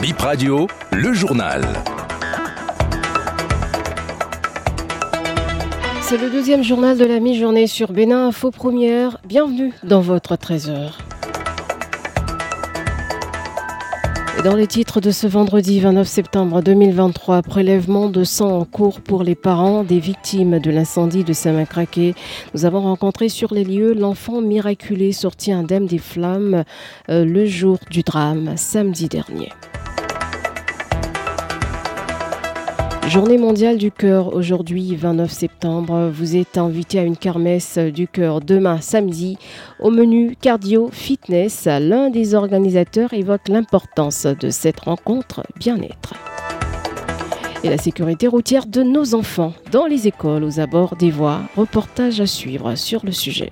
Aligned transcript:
Bip 0.00 0.18
Radio, 0.18 0.66
le 0.92 1.12
journal. 1.12 1.62
C'est 6.00 6.16
le 6.16 6.30
deuxième 6.30 6.64
journal 6.64 6.96
de 6.96 7.04
la 7.04 7.20
mi-journée 7.20 7.66
sur 7.66 7.92
Bénin 7.92 8.28
Info 8.28 8.50
Première. 8.50 9.18
Bienvenue 9.26 9.74
dans 9.82 10.00
votre 10.00 10.36
trésor. 10.36 10.96
Dans 14.42 14.56
les 14.56 14.66
titres 14.66 15.02
de 15.02 15.10
ce 15.10 15.26
vendredi 15.26 15.80
29 15.80 16.08
septembre 16.08 16.62
2023, 16.62 17.42
prélèvement 17.42 18.08
de 18.08 18.24
sang 18.24 18.58
en 18.58 18.64
cours 18.64 19.02
pour 19.02 19.22
les 19.22 19.34
parents 19.34 19.84
des 19.84 20.00
victimes 20.00 20.60
de 20.60 20.70
l'incendie 20.70 21.24
de 21.24 21.34
Saint-Macraqué. 21.34 22.14
Nous 22.54 22.64
avons 22.64 22.80
rencontré 22.80 23.28
sur 23.28 23.52
les 23.52 23.64
lieux 23.64 23.92
l'enfant 23.92 24.40
miraculé 24.40 25.12
sorti 25.12 25.52
indemne 25.52 25.84
des 25.84 25.98
flammes 25.98 26.64
euh, 27.10 27.26
le 27.26 27.44
jour 27.44 27.78
du 27.90 28.00
drame, 28.00 28.54
samedi 28.56 29.10
dernier. 29.10 29.50
Journée 33.08 33.38
mondiale 33.38 33.76
du 33.76 33.90
cœur 33.90 34.34
aujourd'hui 34.34 34.94
29 34.94 35.30
septembre. 35.30 36.10
Vous 36.12 36.36
êtes 36.36 36.58
invité 36.58 37.00
à 37.00 37.02
une 37.02 37.16
kermesse 37.16 37.76
du 37.78 38.06
cœur 38.06 38.40
demain 38.40 38.80
samedi 38.80 39.36
au 39.80 39.90
menu 39.90 40.36
cardio 40.40 40.90
fitness. 40.92 41.66
L'un 41.66 42.10
des 42.10 42.34
organisateurs 42.34 43.12
évoque 43.12 43.48
l'importance 43.48 44.26
de 44.26 44.50
cette 44.50 44.80
rencontre 44.80 45.42
bien-être. 45.56 46.14
Et 47.64 47.68
la 47.68 47.78
sécurité 47.78 48.26
routière 48.28 48.66
de 48.66 48.82
nos 48.82 49.14
enfants 49.14 49.54
dans 49.72 49.86
les 49.86 50.06
écoles 50.06 50.44
aux 50.44 50.60
abords 50.60 50.96
des 50.96 51.10
voies. 51.10 51.40
Reportage 51.56 52.20
à 52.20 52.26
suivre 52.26 52.74
sur 52.76 53.04
le 53.04 53.12
sujet. 53.12 53.50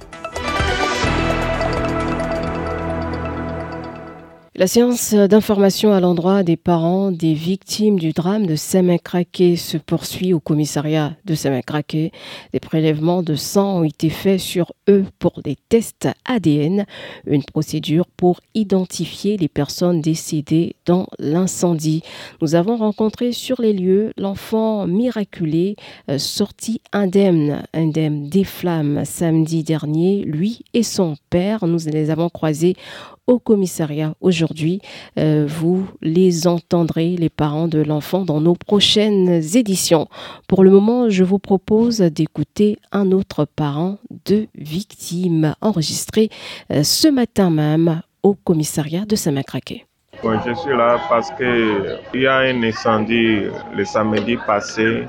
La 4.59 4.67
séance 4.67 5.15
d'information 5.15 5.93
à 5.93 6.01
l'endroit 6.01 6.43
des 6.43 6.57
parents 6.57 7.12
des 7.12 7.33
victimes 7.33 7.97
du 7.97 8.11
drame 8.11 8.45
de 8.45 8.57
Saint-Macraqué 8.57 9.55
se 9.55 9.77
poursuit 9.77 10.34
au 10.34 10.41
commissariat 10.41 11.12
de 11.25 11.37
Saint-Macraqué. 11.37 12.11
Des 12.53 12.59
prélèvements 12.59 13.23
de 13.23 13.36
sang 13.36 13.79
ont 13.79 13.84
été 13.84 14.11
faits 14.11 14.41
sur 14.41 14.73
eux 14.89 15.05
pour 15.20 15.42
des 15.45 15.55
tests 15.69 16.09
ADN, 16.25 16.86
une 17.29 17.45
procédure 17.45 18.06
pour 18.17 18.41
identifier 18.56 19.36
les 19.36 19.47
personnes 19.47 20.01
décédées 20.01 20.75
dans 20.86 21.06
l'incendie. 21.20 22.03
Nous 22.42 22.56
avons 22.56 22.79
rencontré 22.79 23.31
sur 23.31 23.62
les 23.62 23.73
lieux 23.73 24.12
l'enfant 24.19 24.89
miraculé 24.89 25.77
euh, 26.11 26.19
sorti 26.19 26.81
indemne, 26.92 27.62
indemne 27.75 28.29
des 28.29 28.42
flammes 28.42 29.05
samedi 29.05 29.62
dernier, 29.62 30.25
lui 30.25 30.64
et 30.75 30.83
son 30.83 31.14
père. 31.31 31.64
Nous 31.64 31.86
les 31.86 32.11
avons 32.11 32.29
croisés 32.29 32.75
au 33.29 33.39
commissariat 33.39 34.15
aujourd'hui. 34.21 34.81
Euh, 35.19 35.45
vous 35.47 35.87
les 36.03 36.48
entendrez, 36.48 37.15
les 37.17 37.29
parents 37.29 37.69
de 37.69 37.81
l'enfant, 37.81 38.25
dans 38.25 38.41
nos 38.41 38.55
prochaines 38.55 39.41
éditions. 39.55 40.09
Pour 40.48 40.65
le 40.65 40.70
moment, 40.70 41.09
je 41.09 41.23
vous 41.23 41.39
propose 41.39 41.98
d'écouter 41.98 42.79
un 42.91 43.12
autre 43.12 43.45
parent 43.45 43.98
de 44.25 44.48
victime 44.57 45.55
enregistré 45.61 46.31
euh, 46.73 46.83
ce 46.83 47.07
matin 47.07 47.51
même 47.51 48.03
au 48.23 48.35
commissariat 48.35 49.05
de 49.05 49.15
Saint-Macraquet. 49.15 49.85
je 50.23 50.55
suis 50.55 50.77
là 50.77 50.98
parce 51.09 51.31
qu'il 51.33 52.20
y 52.20 52.27
a 52.27 52.39
un 52.39 52.63
incendie 52.63 53.42
le 53.77 53.85
samedi 53.85 54.37
passé 54.47 55.05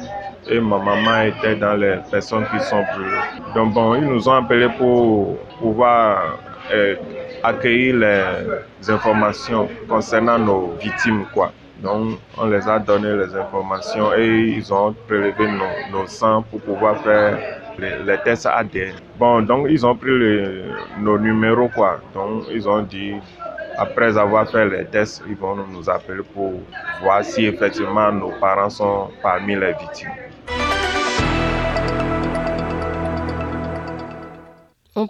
et 0.49 0.59
ma 0.59 0.77
maman 0.77 1.21
était 1.21 1.55
dans 1.55 1.75
les 1.75 1.97
personnes 2.11 2.45
qui 2.51 2.59
sont 2.63 2.83
brûlées. 2.93 3.53
Donc 3.55 3.73
bon, 3.73 3.95
ils 3.95 4.05
nous 4.05 4.27
ont 4.27 4.33
appelés 4.33 4.69
pour 4.77 5.37
pouvoir 5.59 6.39
euh, 6.71 6.95
accueillir 7.43 7.95
les 7.95 8.89
informations 8.89 9.67
concernant 9.87 10.39
nos 10.39 10.73
victimes, 10.81 11.25
quoi. 11.33 11.51
Donc, 11.81 12.19
on 12.37 12.47
les 12.47 12.67
a 12.67 12.77
donné 12.79 13.15
les 13.15 13.33
informations 13.35 14.13
et 14.13 14.55
ils 14.57 14.73
ont 14.73 14.93
prélevé 15.07 15.47
nos, 15.47 15.97
nos 15.97 16.07
sangs 16.07 16.41
pour 16.43 16.59
pouvoir 16.61 17.01
faire 17.01 17.39
les, 17.79 18.17
tests 18.23 18.45
ADN. 18.45 18.95
Bon, 19.17 19.41
donc 19.41 19.67
ils 19.69 19.85
ont 19.85 19.95
pris 19.95 20.11
nos 20.99 21.17
numéros, 21.17 21.69
quoi. 21.69 22.01
Donc, 22.13 22.43
ils 22.51 22.67
ont 22.67 22.81
dit, 22.81 23.13
après 23.77 24.17
avoir 24.17 24.49
fait 24.49 24.67
les 24.67 24.85
tests, 24.85 25.23
ils 25.29 25.37
vont 25.37 25.55
nous 25.55 25.89
appeler 25.89 26.23
pour 26.33 26.53
voir 27.01 27.23
si 27.23 27.45
effectivement 27.45 28.11
nos 28.11 28.31
parents 28.31 28.69
sont 28.69 29.09
parmi 29.21 29.55
les 29.55 29.71
victimes. 29.73 30.11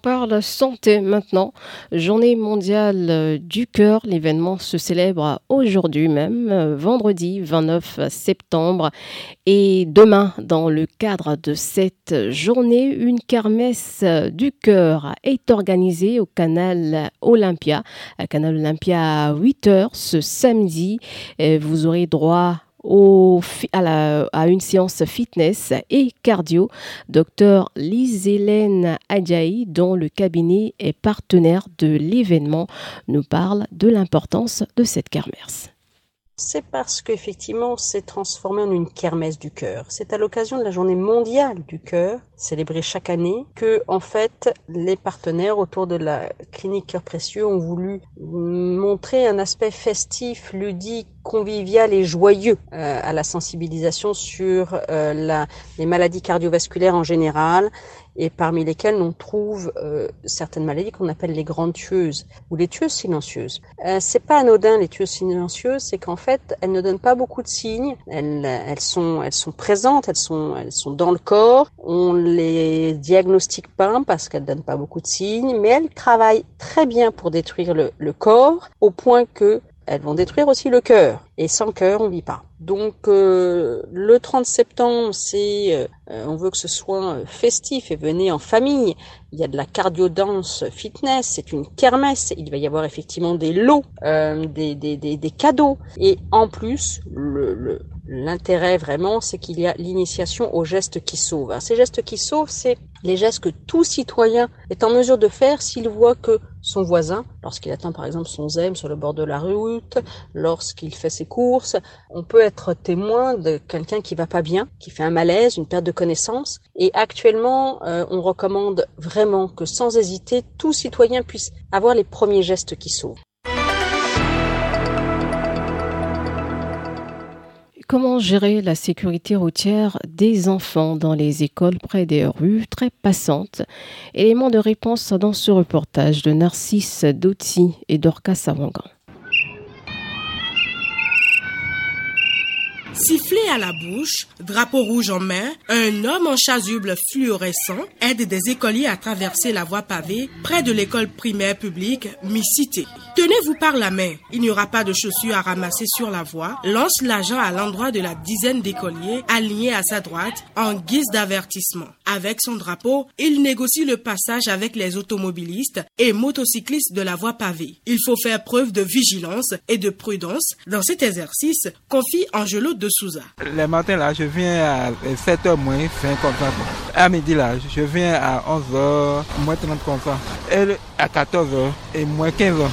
Parle 0.02 0.42
santé 0.42 1.02
maintenant. 1.02 1.54
Journée 1.92 2.36
mondiale 2.36 3.08
euh, 3.10 3.38
du 3.38 3.68
cœur. 3.68 4.02
L'événement 4.04 4.58
se 4.58 4.78
célèbre 4.78 5.42
aujourd'hui 5.50 6.08
même, 6.08 6.50
euh, 6.52 6.76
vendredi 6.76 7.42
29 7.42 8.08
septembre. 8.10 8.92
Et 9.46 9.86
demain, 9.88 10.34
dans 10.38 10.70
le 10.70 10.86
cadre 10.86 11.36
de 11.36 11.54
cette 11.54 12.30
journée, 12.30 12.86
une 12.86 13.20
kermesse 13.20 14.04
du 14.32 14.52
cœur 14.52 15.14
est 15.24 15.52
organisée 15.52 16.20
au 16.20 16.26
canal 16.26 17.10
Olympia. 17.22 17.84
Canal 18.30 18.56
Olympia 18.56 19.28
à 19.28 19.34
8 19.34 19.68
h 19.68 19.88
ce 19.94 20.22
samedi. 20.22 21.00
Vous 21.40 21.86
aurez 21.86 22.06
droit 22.06 22.62
à, 23.74 24.48
une 24.48 24.60
séance 24.60 25.04
fitness 25.06 25.74
et 25.90 26.12
cardio. 26.24 26.70
Docteur 27.08 27.72
Lise-Hélène 27.76 28.98
Adjaï, 29.10 29.66
dont 29.66 29.96
le 29.96 30.10
cabinet 30.10 30.74
est 30.80 30.94
partenaire 30.94 31.68
de 31.78 31.88
l'événement, 31.88 32.68
nous 33.08 33.24
parle 33.24 33.66
de 33.72 33.90
l'importance 33.90 34.64
de 34.76 34.84
cette 34.84 35.10
kermesse. 35.10 35.72
C'est 36.40 36.64
parce 36.64 37.02
qu'effectivement, 37.02 37.76
c'est 37.76 38.06
transformé 38.06 38.62
en 38.62 38.72
une 38.72 38.90
kermesse 38.90 39.38
du 39.38 39.52
cœur. 39.52 39.84
C'est 39.90 40.14
à 40.14 40.18
l'occasion 40.18 40.58
de 40.58 40.64
la 40.64 40.72
journée 40.72 40.96
mondiale 40.96 41.66
du 41.68 41.82
cœur, 41.82 42.22
célébrée 42.38 42.82
chaque 42.82 43.10
année, 43.10 43.46
que, 43.56 43.84
en 43.90 44.00
fait, 44.00 44.50
les 44.70 44.96
partenaires 44.96 45.58
autour 45.58 45.86
de 45.86 45.96
la 45.98 46.32
clinique 46.54 46.88
Cœur 46.88 47.02
Précieux 47.02 47.46
ont 47.46 47.58
voulu 47.58 48.02
montrer 48.18 49.28
un 49.28 49.38
aspect 49.38 49.70
festif, 49.70 50.54
ludique, 50.54 51.10
convivial 51.24 51.94
et 51.94 52.06
joyeux 52.06 52.58
euh, 52.72 53.00
à 53.04 53.12
la 53.12 53.24
sensibilisation 53.24 54.14
sur 54.14 54.80
euh, 54.90 55.46
les 55.78 55.86
maladies 55.86 56.22
cardiovasculaires 56.22 56.96
en 56.96 57.04
général 57.04 57.70
et 58.16 58.30
parmi 58.30 58.64
lesquelles 58.64 59.02
on 59.02 59.12
trouve 59.12 59.72
euh, 59.78 60.08
certaines 60.26 60.66
maladies 60.66 60.92
qu'on 60.92 61.10
appelle 61.10 61.34
les 61.34 61.44
grandes 61.44 61.74
tueuses 61.74 62.26
ou 62.50 62.56
les 62.56 62.68
tueuses 62.68 62.92
silencieuses. 62.92 63.62
Euh, 63.86 63.98
c'est 64.00 64.20
pas 64.20 64.40
anodin 64.40 64.78
les 64.78 64.88
tueuses 64.88 65.10
silencieuses, 65.10 65.84
c'est 65.84 65.98
qu'en 65.98 66.16
fait 66.16 66.56
elles 66.62 66.72
ne 66.72 66.82
donnent 66.82 67.00
pas 67.00 67.16
beaucoup 67.16 67.44
de 67.44 67.48
signes, 67.48 67.96
elles, 68.08 68.46
elles 68.46 68.80
sont 68.80 69.22
elles 69.22 69.34
sont 69.34 69.52
présentes, 69.52 70.08
elles 70.08 70.16
sont 70.16 70.56
elles 70.56 70.72
sont 70.72 70.92
dans 70.92 71.12
le 71.12 71.20
corps, 71.20 71.70
on 71.78 72.14
les 72.14 72.94
diagnostique 72.94 73.68
pas 73.76 73.90
parce 74.06 74.30
qu'elles 74.30 74.46
donnent 74.46 74.64
pas 74.64 74.78
beaucoup 74.78 75.02
de 75.02 75.08
signes, 75.08 75.58
mais 75.60 75.70
elles 75.70 75.90
travaillent 75.90 76.46
très 76.58 76.86
bien 76.86 77.12
pour 77.12 77.32
détruire 77.32 77.74
le, 77.74 77.92
le 77.98 78.14
corps 78.14 78.70
au 78.82 78.92
point 78.92 79.26
que 79.26 79.62
elles 79.90 80.02
vont 80.02 80.14
détruire 80.14 80.48
aussi 80.48 80.70
le 80.70 80.82
cœur. 80.82 81.26
Et 81.40 81.48
sans 81.48 81.72
cœur, 81.72 82.02
on 82.02 82.10
vit 82.10 82.22
pas. 82.22 82.44
Donc 82.60 83.08
euh, 83.08 83.82
le 83.92 84.20
30 84.20 84.46
septembre, 84.46 85.16
c'est 85.16 85.74
euh, 85.74 86.26
on 86.28 86.36
veut 86.36 86.52
que 86.52 86.58
ce 86.58 86.68
soit 86.68 87.14
euh, 87.16 87.26
festif 87.26 87.90
et 87.90 87.96
venez 87.96 88.32
en 88.32 88.38
famille. 88.38 88.96
Il 89.32 89.40
y 89.40 89.44
a 89.44 89.48
de 89.48 89.58
la 89.58 89.66
cardio-danse 89.66 90.66
fitness, 90.70 91.26
c'est 91.26 91.52
une 91.52 91.66
kermesse. 91.66 92.36
Il 92.38 92.52
va 92.52 92.58
y 92.58 92.68
avoir 92.68 92.86
effectivement 92.86 93.34
des 93.34 93.52
lots, 93.52 93.84
des, 94.04 94.76
des, 94.76 94.96
des, 94.96 95.18
des, 95.18 95.32
cadeaux. 95.32 95.80
Et 95.98 96.20
en 96.32 96.48
plus, 96.48 97.02
le, 97.12 97.56
le 97.56 97.82
L'intérêt 98.12 98.78
vraiment, 98.78 99.22
c'est 99.22 99.38
qu'il 99.38 99.60
y 99.60 99.68
a 99.68 99.76
l'initiation 99.78 100.56
aux 100.56 100.66
gestes 100.66 101.00
qui 101.06 101.16
sauvent. 101.16 101.56
ces 101.60 101.76
gestes 101.76 102.02
qui 102.02 102.18
sauvent, 102.18 102.50
c'est 102.50 102.76
les 103.04 103.18
gestes 103.18 103.40
que 103.40 103.50
tout 103.68 103.84
citoyen 103.84 104.50
est 104.72 104.84
en 104.84 104.90
mesure 104.90 105.20
de 105.20 105.28
faire 105.28 105.62
s'il 105.62 105.88
voit 105.88 106.16
que 106.16 106.40
son 106.60 106.82
voisin, 106.82 107.24
lorsqu'il 107.44 107.72
attend 107.72 107.92
par 107.92 108.06
exemple 108.06 108.28
son 108.28 108.50
zème 108.50 108.76
sur 108.76 108.90
le 108.90 108.96
bord 108.96 109.14
de 109.14 109.24
la 109.24 109.38
route, 109.38 110.00
lorsqu'il 110.34 110.96
fait 110.96 111.12
ses 111.12 111.28
courses, 111.28 111.76
on 112.10 112.24
peut 112.24 112.42
être 112.42 112.74
témoin 112.74 113.36
de 113.36 113.60
quelqu'un 113.68 114.02
qui 114.02 114.16
va 114.16 114.26
pas 114.26 114.42
bien, 114.42 114.68
qui 114.80 114.90
fait 114.90 115.04
un 115.04 115.12
malaise, 115.12 115.58
une 115.58 115.68
perte 115.68 115.86
de 115.86 115.92
connaissance. 115.92 116.62
Et 116.76 116.90
actuellement, 116.96 117.84
euh, 117.84 118.08
on 118.10 118.24
recommande 118.24 118.88
vraiment 118.98 119.48
que 119.50 119.66
sans 119.66 119.98
hésiter, 119.98 120.44
tout 120.58 120.74
citoyen 120.74 121.22
puisse 121.22 121.52
avoir 121.72 121.94
les 121.94 122.04
premiers 122.04 122.42
gestes 122.42 122.76
qui 122.76 122.90
sauvent. 122.90 123.22
Comment 127.90 128.20
gérer 128.20 128.62
la 128.62 128.76
sécurité 128.76 129.36
routière 129.36 129.98
des 130.08 130.48
enfants 130.48 130.96
dans 130.96 131.16
les 131.16 131.42
écoles 131.42 131.80
près 131.80 132.06
des 132.06 132.28
rues 132.28 132.68
très 132.70 132.92
passantes 132.92 133.64
Élément 134.14 134.52
de 134.52 134.60
réponse 134.60 135.12
dans 135.12 135.34
ce 135.34 135.50
reportage 135.50 136.22
de 136.22 136.32
Narcisse 136.32 137.04
Dotti 137.04 137.72
et 137.88 137.98
Dorcas 137.98 138.36
Savangan. 138.36 138.84
Sifflé 142.94 143.40
à 143.52 143.58
la 143.58 143.72
bouche, 143.72 144.28
drapeau 144.40 144.84
rouge 144.84 145.10
en 145.10 145.20
main, 145.20 145.50
un 145.70 146.06
homme 146.06 146.28
en 146.28 146.38
chasuble 146.38 146.94
fluorescent 147.12 147.88
aide 148.02 148.28
des 148.28 148.52
écoliers 148.52 148.86
à 148.86 148.98
traverser 148.98 149.52
la 149.52 149.64
voie 149.64 149.82
pavée 149.82 150.30
près 150.44 150.62
de 150.62 150.72
l'école 150.72 151.08
primaire 151.08 151.58
publique 151.58 152.08
Mi-Cité. 152.22 152.86
Tenez-vous 153.20 153.56
par 153.56 153.76
la 153.76 153.92
main. 153.92 154.14
Il 154.32 154.40
n'y 154.40 154.50
aura 154.50 154.68
pas 154.68 154.86
de 154.86 154.94
chaussures 154.94 155.36
à 155.36 155.42
ramasser 155.42 155.84
sur 155.94 156.10
la 156.10 156.24
voie. 156.24 156.58
Lance 156.64 157.02
l'agent 157.02 157.38
à 157.38 157.52
l'endroit 157.52 157.92
de 157.92 158.00
la 158.00 158.16
dizaine 158.16 158.62
d'écoliers 158.62 159.24
alignés 159.28 159.74
à 159.74 159.84
sa 159.84 160.00
droite 160.00 160.46
en 160.56 160.74
guise 160.76 161.08
d'avertissement. 161.12 161.88
Avec 162.06 162.40
son 162.40 162.56
drapeau, 162.56 163.08
il 163.18 163.42
négocie 163.42 163.84
le 163.84 163.98
passage 163.98 164.48
avec 164.48 164.78
les 164.78 164.96
automobilistes 164.96 165.82
et 165.98 166.14
motocyclistes 166.14 166.94
de 166.94 167.02
la 167.02 167.18
voie 167.18 167.34
pavée. 167.34 167.76
Il 167.86 167.98
faut 168.06 168.16
faire 168.16 168.42
preuve 168.42 168.72
de 168.72 168.84
vigilance 168.84 169.54
et 169.68 169.78
de 169.78 169.90
prudence 169.90 170.54
dans 170.66 170.82
cet 170.82 171.04
exercice, 171.04 171.68
confie 171.90 172.26
Angelo 172.32 172.74
de 172.74 172.88
Souza. 172.90 173.24
Les 173.54 173.68
matins 173.68 173.98
là, 173.98 174.14
je 174.14 174.24
viens 174.24 174.64
à 174.64 174.92
7h 174.92 175.58
moins 175.58 175.78
20 175.78 176.16
comme 176.22 176.34
ça. 176.40 176.54
À 176.96 177.10
midi 177.10 177.36
là, 177.36 177.56
je 177.58 177.82
viens 177.82 178.14
à 178.14 178.46
11h 178.48 179.24
moins 179.44 179.58
30 179.58 179.84
comme 179.84 180.00
ça. 180.06 180.18
Et 180.50 180.78
à 180.98 181.08
14h 181.10 181.70
et 181.94 182.06
moins 182.06 182.30
15h. 182.30 182.70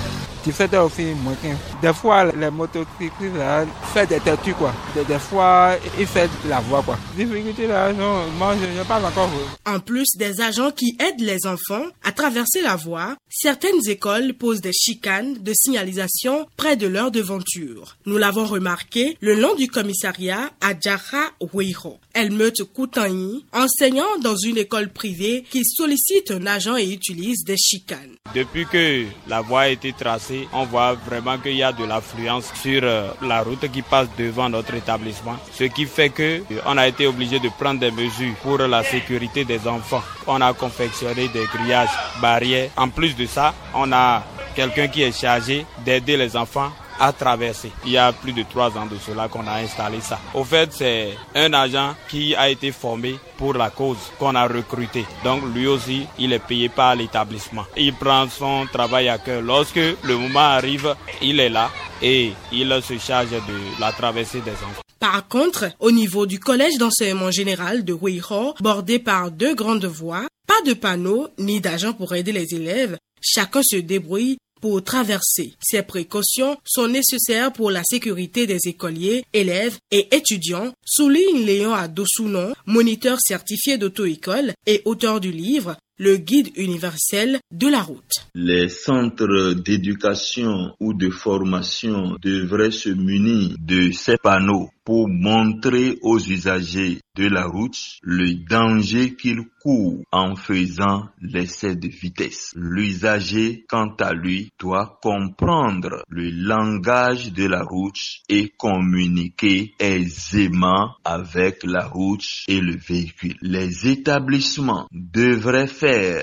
17h 0.47 0.79
aussi, 0.79 1.03
moins 1.23 1.35
15. 1.43 1.57
Des 1.83 1.93
fois, 1.93 2.25
les 2.33 2.51
motocyclistes 2.51 3.37
là, 3.37 3.65
font 3.93 4.05
des 4.05 4.21
têtus 4.21 4.55
quoi. 4.55 4.73
Des, 4.95 5.19
fois, 5.19 5.77
ils 5.99 6.07
font 6.07 6.29
la 6.49 6.61
voie 6.61 6.83
quoi. 6.83 6.97
Difficulté 7.17 7.67
là, 7.67 7.93
non, 7.93 8.27
moi 8.39 8.55
je 8.61 8.79
n'ai 8.79 8.85
pas 8.85 9.01
encore. 9.05 9.29
En 9.67 9.81
plus 9.81 10.09
des 10.17 10.41
agents 10.41 10.71
qui 10.71 10.97
aident 11.01 11.21
les 11.21 11.47
enfants 11.47 11.85
à 12.05 12.13
traverser 12.13 12.63
la 12.63 12.77
voie, 12.77 13.17
certaines 13.29 13.89
écoles 13.89 14.35
posent 14.35 14.61
des 14.61 14.73
chicanes 14.73 15.35
de 15.41 15.53
signalisation 15.53 16.47
près 16.57 16.77
de 16.77 16.87
leur 16.87 17.11
devanture. 17.11 17.97
Nous 18.07 18.17
l'avons 18.17 18.47
remarqué 18.47 19.17
le 19.21 19.35
long 19.35 19.55
du 19.55 19.67
commissariat 19.67 20.51
à 20.61 20.79
Djara 20.79 21.31
Weiro. 21.53 21.99
Elmeute 22.15 22.63
Koutani, 22.65 23.45
enseignant 23.53 24.19
dans 24.23 24.37
une 24.37 24.59
école 24.59 24.89
privée 24.89 25.45
qui 25.51 25.65
sollicite 25.65 26.31
un 26.31 26.47
agent 26.47 26.77
et 26.77 26.91
utilise 26.91 27.45
des 27.45 27.57
chicanes. 27.57 28.17
Depuis 28.35 28.65
que 28.67 29.05
la 29.29 29.41
voie 29.41 29.63
a 29.63 29.69
été 29.69 29.93
tracée, 29.93 30.36
on 30.53 30.65
voit 30.65 30.95
vraiment 30.95 31.39
qu'il 31.39 31.57
y 31.57 31.63
a 31.63 31.73
de 31.73 31.85
l'affluence 31.85 32.53
sur 32.63 32.81
euh, 32.83 33.11
la 33.23 33.43
route 33.43 33.71
qui 33.71 33.83
passe 33.83 34.09
devant 34.19 34.49
notre 34.49 34.75
établissement, 34.75 35.37
ce 35.53 35.65
qui 35.65 35.87
fait 35.87 36.11
que 36.11 36.23
euh, 36.51 36.61
on 36.67 36.77
a 36.79 36.87
été 36.89 37.07
obligé 37.07 37.39
de 37.39 37.49
prendre 37.49 37.81
des 37.81 37.91
mesures 37.91 38.35
pour 38.43 38.59
la 38.59 38.83
sécurité 38.83 39.45
des 39.45 39.67
enfants. 39.67 40.03
On 40.27 40.41
a 40.41 40.53
confectionné 40.53 41.29
des 41.29 41.45
grillages, 41.55 41.89
barrières. 42.21 42.71
En 42.77 42.89
plus 42.89 43.15
de 43.17 43.27
ça, 43.27 43.55
on 43.75 43.91
a 43.93 44.23
quelqu'un 44.55 44.89
qui 44.89 45.03
est 45.03 45.13
chargé 45.19 45.65
d'aider 45.85 46.17
les 46.17 46.37
enfants 46.37 46.71
à 46.99 47.13
traverser. 47.13 47.71
Il 47.85 47.93
y 47.93 47.99
a 47.99 48.13
plus 48.13 48.33
de 48.33 48.43
trois 48.43 48.77
ans 48.77 48.87
de 48.87 48.97
cela 48.99 49.29
qu'on 49.29 49.47
a 49.47 49.55
installé 49.61 50.01
ça. 50.01 50.19
Au 50.35 50.45
fait, 50.45 50.73
c'est 50.73 51.17
un 51.35 51.53
agent 51.53 51.95
qui 52.09 52.35
a 52.35 52.49
été 52.49 52.73
formé 52.73 53.17
pour 53.37 53.55
la 53.55 53.71
cause 53.71 53.99
qu'on 54.19 54.35
a 54.35 54.47
recruté. 54.47 55.05
Donc 55.25 55.43
lui 55.55 55.67
aussi, 55.67 56.07
il 56.19 56.33
est 56.33 56.39
payé 56.39 56.69
par 56.69 56.95
l'établissement. 56.97 57.65
Il 57.77 57.95
prend 57.95 58.29
son 58.29 58.67
travail 58.73 59.09
à 59.09 59.19
cœur. 59.19 59.43
Lorsque 59.43 59.77
le 59.77 60.17
moment 60.17 60.41
arrive, 60.41 60.95
il 61.23 61.41
est 61.41 61.49
là 61.49 61.71
et 62.03 62.33
il 62.53 62.81
se 62.83 62.99
charge 62.99 63.31
de 63.31 63.81
la 63.81 63.93
traversée 63.93 64.41
des 64.41 64.53
enfants. 64.53 64.83
Par 64.99 65.29
contre, 65.29 65.67
au 65.79 65.91
niveau 65.91 66.27
du 66.27 66.39
collège 66.39 66.79
d'enseignement 66.79 67.31
général 67.31 67.85
de 67.85 67.93
Huiho, 67.93 68.55
bordé 68.61 68.99
par 68.99 69.31
deux 69.31 69.55
grandes 69.55 69.85
voies, 69.85 70.27
pas 70.47 70.63
de 70.67 70.73
panneaux 70.73 71.29
ni 71.39 71.61
d'agents 71.61 71.93
pour 71.93 72.15
aider 72.15 72.33
les 72.33 72.55
élèves, 72.55 72.97
chacun 73.21 73.61
se 73.63 73.77
débrouille 73.77 74.39
pour 74.61 74.83
traverser. 74.83 75.55
Ces 75.61 75.83
précautions 75.83 76.57
sont 76.65 76.89
nécessaires 76.89 77.53
pour 77.53 77.71
la 77.71 77.85
sécurité 77.85 78.47
des 78.47 78.61
écoliers, 78.67 79.25
élèves 79.33 79.79
et 79.91 80.15
étudiants, 80.15 80.73
souligne 80.85 81.45
Léon 81.45 81.75
Adosounon, 81.75 82.55
moniteur 82.67 83.21
certifié 83.21 83.79
d'auto-école 83.79 84.53
et 84.67 84.83
auteur 84.85 85.21
du 85.21 85.33
livre 85.33 85.77
le 85.99 86.17
guide 86.17 86.51
universel 86.57 87.39
de 87.51 87.69
la 87.69 87.83
route. 87.83 88.13
Les 88.35 88.69
centres 88.69 89.55
d'éducation 89.55 90.75
ou 90.81 90.93
de 90.95 91.11
formation 91.11 92.17
devraient 92.23 92.71
se 92.71 92.91
munir 92.91 93.57
de 93.59 93.91
ces 93.93 94.17
panneaux 94.17 94.69
pour 94.87 95.09
montrer 95.09 95.99
aux 96.03 96.21
usagers 96.21 97.01
de 97.17 97.27
la 97.27 97.47
route 97.47 97.77
le 98.03 98.35
danger 98.49 99.17
qu'ils 99.17 99.43
courent 99.61 100.03
en 100.13 100.37
faisant 100.37 101.09
l'essai 101.21 101.75
de 101.75 101.89
vitesse. 101.89 102.53
L'usager, 102.55 103.65
quant 103.69 103.93
à 103.99 104.13
lui, 104.13 104.51
doit 104.61 105.01
comprendre 105.03 106.05
le 106.09 106.31
langage 106.31 107.33
de 107.33 107.47
la 107.47 107.65
route 107.65 107.99
et 108.29 108.53
communiquer 108.57 109.75
aisément 109.81 110.95
avec 111.05 111.65
la 111.65 111.85
route 111.85 112.45
et 112.47 112.61
le 112.61 112.77
véhicule. 112.77 113.35
Les 113.43 113.89
établissements 113.89 114.87
devraient 114.93 115.67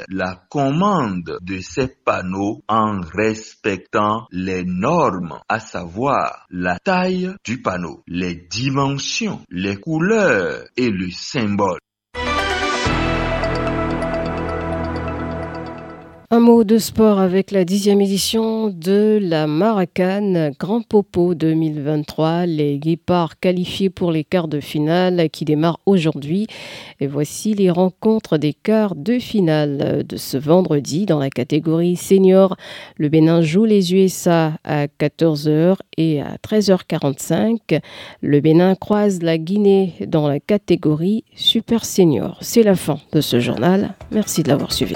la 0.10 0.36
commande 0.50 1.38
de 1.42 1.60
ces 1.60 1.88
panneaux 1.88 2.62
en 2.68 3.01
respectant 3.01 4.27
les 4.31 4.63
normes, 4.65 5.39
à 5.48 5.60
savoir 5.60 6.45
la 6.50 6.80
taille 6.80 7.33
du 7.45 7.62
panneau, 7.62 8.04
les 8.07 8.36
dimensions, 8.36 9.42
les 9.50 9.77
couleurs 9.77 10.63
et 10.75 10.89
le 10.89 11.10
symbole. 11.12 11.80
Un 16.33 16.39
mot 16.39 16.63
de 16.63 16.80
sport 16.80 17.19
avec 17.19 17.51
la 17.51 17.63
dixième 17.63 18.01
édition 18.01 18.69
de 18.69 19.19
la 19.21 19.45
Maracane 19.45 20.51
Grand 20.59 20.81
Popo 20.81 21.35
2023. 21.35 22.47
Les 22.47 22.80
guépards 22.80 23.39
qualifiés 23.39 23.91
pour 23.91 24.12
les 24.12 24.24
quarts 24.24 24.47
de 24.47 24.59
finale 24.59 25.30
qui 25.30 25.45
démarrent 25.45 25.80
aujourd'hui. 25.85 26.47
Et 27.00 27.06
voici 27.06 27.53
les 27.53 27.69
rencontres 27.69 28.39
des 28.39 28.53
quarts 28.53 28.95
de 28.95 29.19
finale 29.19 30.03
de 30.09 30.18
ce 30.18 30.38
vendredi 30.38 31.06
dans 31.06 31.19
la 31.19 31.30
catégorie 31.30 31.97
senior. 31.97 32.57
Le 32.97 33.09
Bénin 33.09 33.44
joue 33.44 33.65
les 33.65 33.94
USA 33.94 34.53
à 34.63 34.88
14h 34.88 35.75
et 35.97 36.19
à 36.19 36.38
13h45. 36.38 37.80
Le 38.21 38.39
Bénin 38.39 38.74
croise 38.74 39.21
la 39.21 39.38
Guinée 39.38 39.94
dans 40.07 40.27
la 40.27 40.39
catégorie 40.39 41.25
super 41.35 41.85
senior. 41.85 42.39
C'est 42.41 42.63
la 42.63 42.74
fin 42.74 42.97
de 43.12 43.21
ce 43.21 43.39
journal. 43.39 43.94
Merci 44.09 44.41
de 44.41 44.50
l'avoir 44.50 44.74
suivi. 44.74 44.95